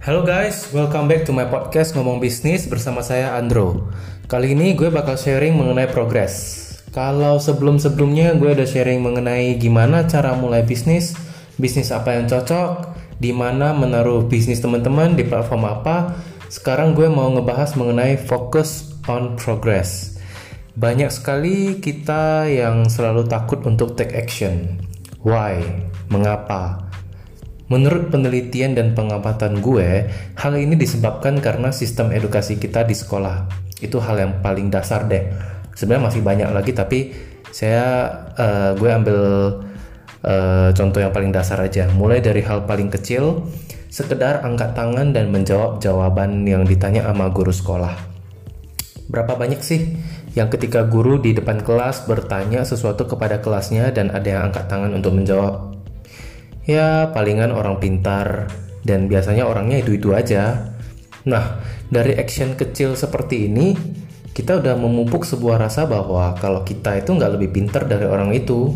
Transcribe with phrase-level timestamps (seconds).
[0.00, 3.92] Halo guys, welcome back to my podcast Ngomong Bisnis bersama saya Andro.
[4.32, 6.32] Kali ini gue bakal sharing mengenai progres.
[6.88, 11.12] Kalau sebelum-sebelumnya gue udah sharing mengenai gimana cara mulai bisnis,
[11.60, 16.16] bisnis apa yang cocok, di mana menaruh bisnis teman-teman di platform apa.
[16.48, 20.16] Sekarang gue mau ngebahas mengenai focus on progress.
[20.80, 24.80] Banyak sekali kita yang selalu takut untuk take action.
[25.20, 25.60] Why?
[26.08, 26.89] Mengapa?
[27.70, 33.46] Menurut penelitian dan pengamatan gue, hal ini disebabkan karena sistem edukasi kita di sekolah.
[33.78, 35.30] Itu hal yang paling dasar deh.
[35.78, 37.14] Sebenarnya masih banyak lagi, tapi
[37.54, 39.18] saya uh, gue ambil
[40.26, 41.86] uh, contoh yang paling dasar aja.
[41.94, 43.46] Mulai dari hal paling kecil,
[43.86, 47.94] sekedar angkat tangan dan menjawab jawaban yang ditanya sama guru sekolah.
[49.06, 49.94] Berapa banyak sih
[50.34, 54.90] yang ketika guru di depan kelas bertanya sesuatu kepada kelasnya dan ada yang angkat tangan
[54.90, 55.79] untuk menjawab?
[56.70, 58.46] Ya palingan orang pintar
[58.86, 60.70] dan biasanya orangnya itu-itu aja.
[61.26, 63.74] Nah, dari action kecil seperti ini,
[64.30, 68.72] kita udah memupuk sebuah rasa bahwa kalau kita itu nggak lebih pintar dari orang itu,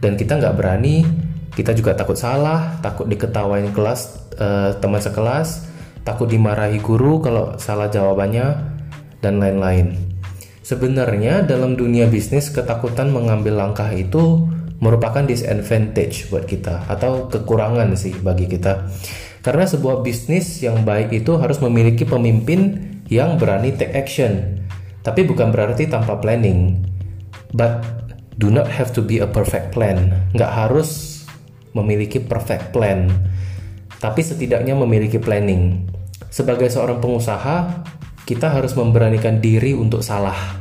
[0.00, 1.04] dan kita nggak berani,
[1.52, 5.68] kita juga takut salah, takut diketawain kelas uh, teman sekelas,
[6.06, 8.56] takut dimarahi guru kalau salah jawabannya,
[9.20, 9.92] dan lain-lain.
[10.62, 14.48] Sebenarnya dalam dunia bisnis ketakutan mengambil langkah itu
[14.82, 18.90] merupakan disadvantage buat kita atau kekurangan sih bagi kita.
[19.42, 24.58] Karena sebuah bisnis yang baik itu harus memiliki pemimpin yang berani take action.
[25.06, 26.82] Tapi bukan berarti tanpa planning.
[27.54, 27.82] But
[28.38, 30.14] do not have to be a perfect plan.
[30.34, 31.22] Nggak harus
[31.74, 33.06] memiliki perfect plan.
[34.02, 35.86] Tapi setidaknya memiliki planning.
[36.26, 37.86] Sebagai seorang pengusaha,
[38.26, 40.58] kita harus memberanikan diri untuk salah.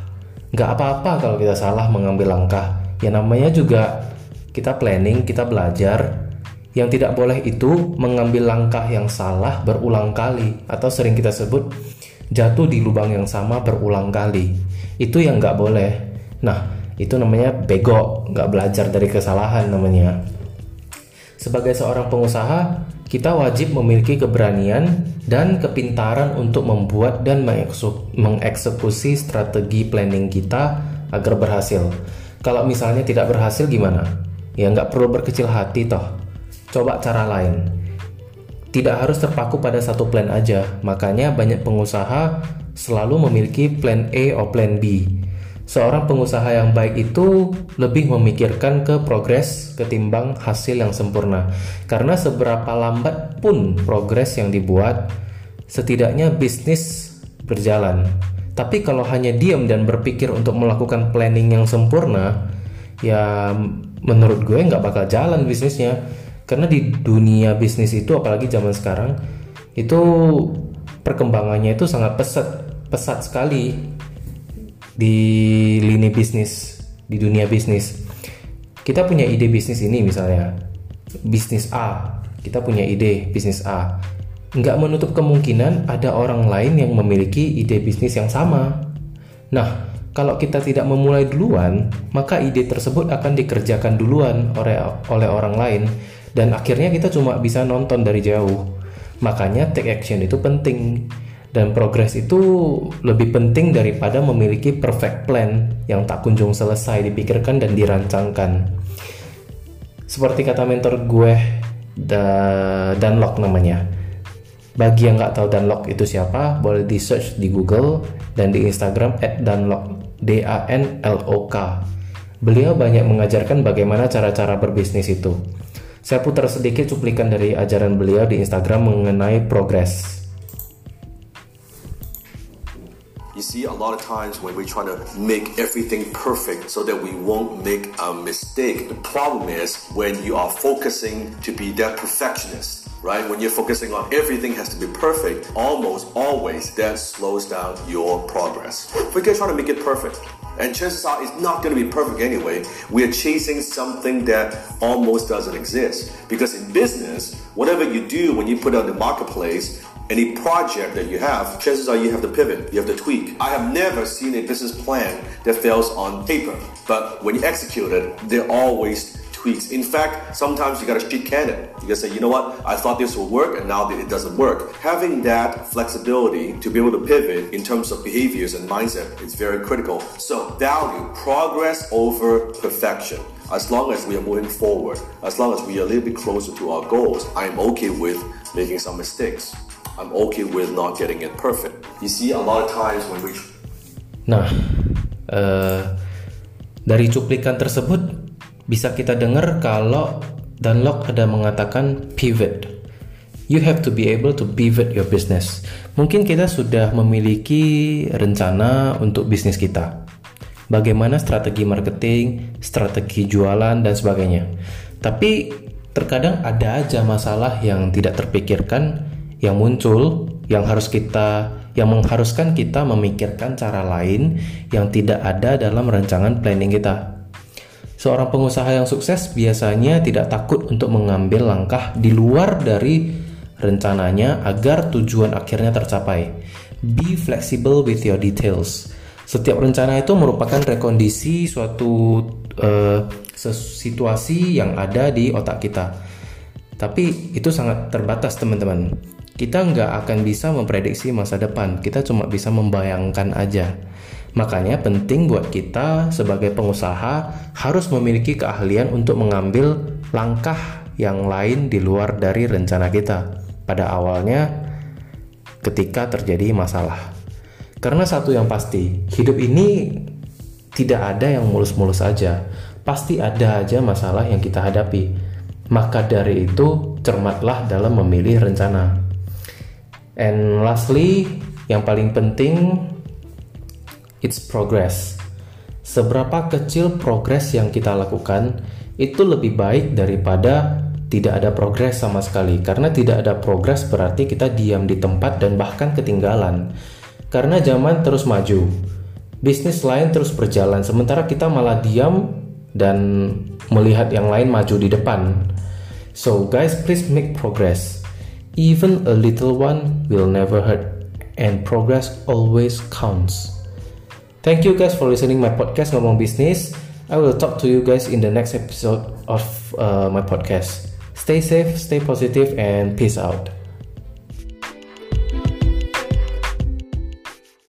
[0.54, 2.82] Nggak apa-apa kalau kita salah mengambil langkah.
[3.02, 4.11] Ya namanya juga
[4.52, 6.32] kita planning, kita belajar.
[6.72, 11.68] Yang tidak boleh itu mengambil langkah yang salah berulang kali atau sering kita sebut
[12.32, 14.56] jatuh di lubang yang sama berulang kali.
[14.96, 15.92] Itu yang nggak boleh.
[16.40, 20.24] Nah, itu namanya bego, nggak belajar dari kesalahan namanya.
[21.36, 27.44] Sebagai seorang pengusaha, kita wajib memiliki keberanian dan kepintaran untuk membuat dan
[28.16, 30.80] mengeksekusi strategi planning kita
[31.12, 31.92] agar berhasil.
[32.40, 34.31] Kalau misalnya tidak berhasil gimana?
[34.56, 36.20] Ya nggak perlu berkecil hati toh.
[36.72, 37.68] Coba cara lain.
[38.72, 40.64] Tidak harus terpaku pada satu plan aja.
[40.80, 42.40] Makanya banyak pengusaha
[42.72, 45.04] selalu memiliki plan A atau plan B.
[45.68, 51.52] Seorang pengusaha yang baik itu lebih memikirkan ke progres ketimbang hasil yang sempurna.
[51.88, 55.12] Karena seberapa lambat pun progres yang dibuat
[55.72, 57.16] setidaknya bisnis
[57.48, 58.04] berjalan.
[58.52, 62.52] Tapi kalau hanya diam dan berpikir untuk melakukan planning yang sempurna
[63.00, 63.56] ya
[64.02, 66.02] menurut gue nggak bakal jalan bisnisnya.
[66.46, 69.16] Karena di dunia bisnis itu apalagi zaman sekarang
[69.72, 70.02] itu
[71.00, 72.48] perkembangannya itu sangat pesat
[72.92, 73.72] pesat sekali
[74.92, 75.16] di
[75.80, 78.04] lini bisnis di dunia bisnis.
[78.82, 80.58] Kita punya ide bisnis ini misalnya
[81.24, 82.20] bisnis A.
[82.42, 84.02] Kita punya ide bisnis A.
[84.52, 88.92] Nggak menutup kemungkinan ada orang lain yang memiliki ide bisnis yang sama.
[89.56, 94.76] Nah kalau kita tidak memulai duluan, maka ide tersebut akan dikerjakan duluan oleh
[95.08, 95.82] oleh orang lain
[96.36, 98.68] dan akhirnya kita cuma bisa nonton dari jauh.
[99.24, 101.08] Makanya take action itu penting
[101.56, 102.40] dan progres itu
[103.04, 108.68] lebih penting daripada memiliki perfect plan yang tak kunjung selesai dipikirkan dan dirancangkan.
[110.08, 111.34] Seperti kata mentor gue,
[113.00, 113.88] dan lock namanya
[114.72, 119.20] bagi yang nggak tahu Danlock itu siapa, boleh di search di Google dan di Instagram
[119.44, 121.82] @danlock D A N L O K.
[122.42, 125.38] Beliau banyak mengajarkan bagaimana cara-cara berbisnis itu.
[126.02, 130.22] Saya putar sedikit cuplikan dari ajaran beliau di Instagram mengenai progres.
[133.38, 136.98] You see, a lot of times when we try to make everything perfect so that
[136.98, 141.98] we won't make a mistake, the problem is when you are focusing to be that
[141.98, 143.28] perfectionist right?
[143.30, 148.22] When you're focusing on everything has to be perfect, almost always that slows down your
[148.28, 148.94] progress.
[149.14, 150.20] We're trying to make it perfect.
[150.60, 152.64] And chances are it's not going to be perfect anyway.
[152.90, 156.28] We are chasing something that almost doesn't exist.
[156.28, 161.08] Because in business, whatever you do when you put on the marketplace, any project that
[161.08, 163.38] you have, chances are you have to pivot, you have to tweak.
[163.40, 166.60] I have never seen a business plan that fails on paper.
[166.86, 169.72] But when you execute it, they're always tweaks.
[169.72, 171.74] In fact, sometimes you gotta cheat it.
[171.82, 174.38] You gotta say, you know what, I thought this would work and now it doesn't
[174.38, 174.76] work.
[174.78, 179.34] Having that flexibility to be able to pivot in terms of behaviors and mindset is
[179.34, 180.00] very critical.
[180.22, 183.20] So value progress over perfection.
[183.52, 186.16] As long as we are moving forward, as long as we are a little bit
[186.16, 188.22] closer to our goals, I'm okay with
[188.56, 189.56] making some mistakes.
[189.98, 191.86] I'm okay with not getting it perfect.
[192.02, 193.34] You see, a lot of times when we
[194.30, 194.48] Nah,
[195.34, 195.98] uh,
[196.86, 198.21] dari cuplikan tersebut
[198.72, 200.24] bisa kita dengar kalau
[200.64, 202.64] Dunlop ada mengatakan pivot.
[203.52, 205.68] You have to be able to pivot your business.
[206.00, 210.08] Mungkin kita sudah memiliki rencana untuk bisnis kita.
[210.72, 214.48] Bagaimana strategi marketing, strategi jualan, dan sebagainya.
[215.04, 215.52] Tapi
[215.92, 219.04] terkadang ada aja masalah yang tidak terpikirkan
[219.44, 224.40] yang muncul yang harus kita yang mengharuskan kita memikirkan cara lain
[224.72, 227.21] yang tidak ada dalam rancangan planning kita.
[228.02, 233.14] Seorang pengusaha yang sukses biasanya tidak takut untuk mengambil langkah di luar dari
[233.62, 236.34] rencananya agar tujuan akhirnya tercapai.
[236.82, 238.90] Be flexible with your details.
[239.30, 242.26] Setiap rencana itu merupakan rekondisi suatu
[242.58, 243.06] uh,
[243.78, 245.94] situasi yang ada di otak kita.
[246.82, 248.98] Tapi itu sangat terbatas teman-teman
[249.42, 253.74] kita nggak akan bisa memprediksi masa depan, kita cuma bisa membayangkan aja.
[254.32, 261.84] Makanya penting buat kita sebagai pengusaha harus memiliki keahlian untuk mengambil langkah yang lain di
[261.84, 264.48] luar dari rencana kita pada awalnya
[265.60, 267.12] ketika terjadi masalah.
[267.82, 269.90] Karena satu yang pasti, hidup ini
[270.72, 272.46] tidak ada yang mulus-mulus saja.
[272.86, 275.12] Pasti ada aja masalah yang kita hadapi.
[275.74, 279.02] Maka dari itu, cermatlah dalam memilih rencana.
[280.14, 281.26] And lastly,
[281.66, 282.78] yang paling penting,
[284.22, 285.18] it's progress.
[285.82, 288.62] Seberapa kecil progres yang kita lakukan
[289.02, 292.64] itu lebih baik daripada tidak ada progres sama sekali.
[292.64, 296.72] Karena tidak ada progres berarti kita diam di tempat dan bahkan ketinggalan.
[297.28, 298.68] Karena zaman terus maju,
[299.44, 302.32] bisnis lain terus berjalan, sementara kita malah diam
[302.72, 303.28] dan
[303.72, 305.52] melihat yang lain maju di depan.
[306.12, 308.04] So guys, please make progress.
[308.60, 311.08] Even a little one will never hurt,
[311.40, 313.61] and progress always counts.
[314.42, 316.74] Thank you guys for listening my podcast Ngomong Business.
[317.14, 319.46] I will talk to you guys in the next episode of
[319.78, 320.90] uh, my podcast.
[321.14, 323.54] Stay safe, stay positive, and peace out.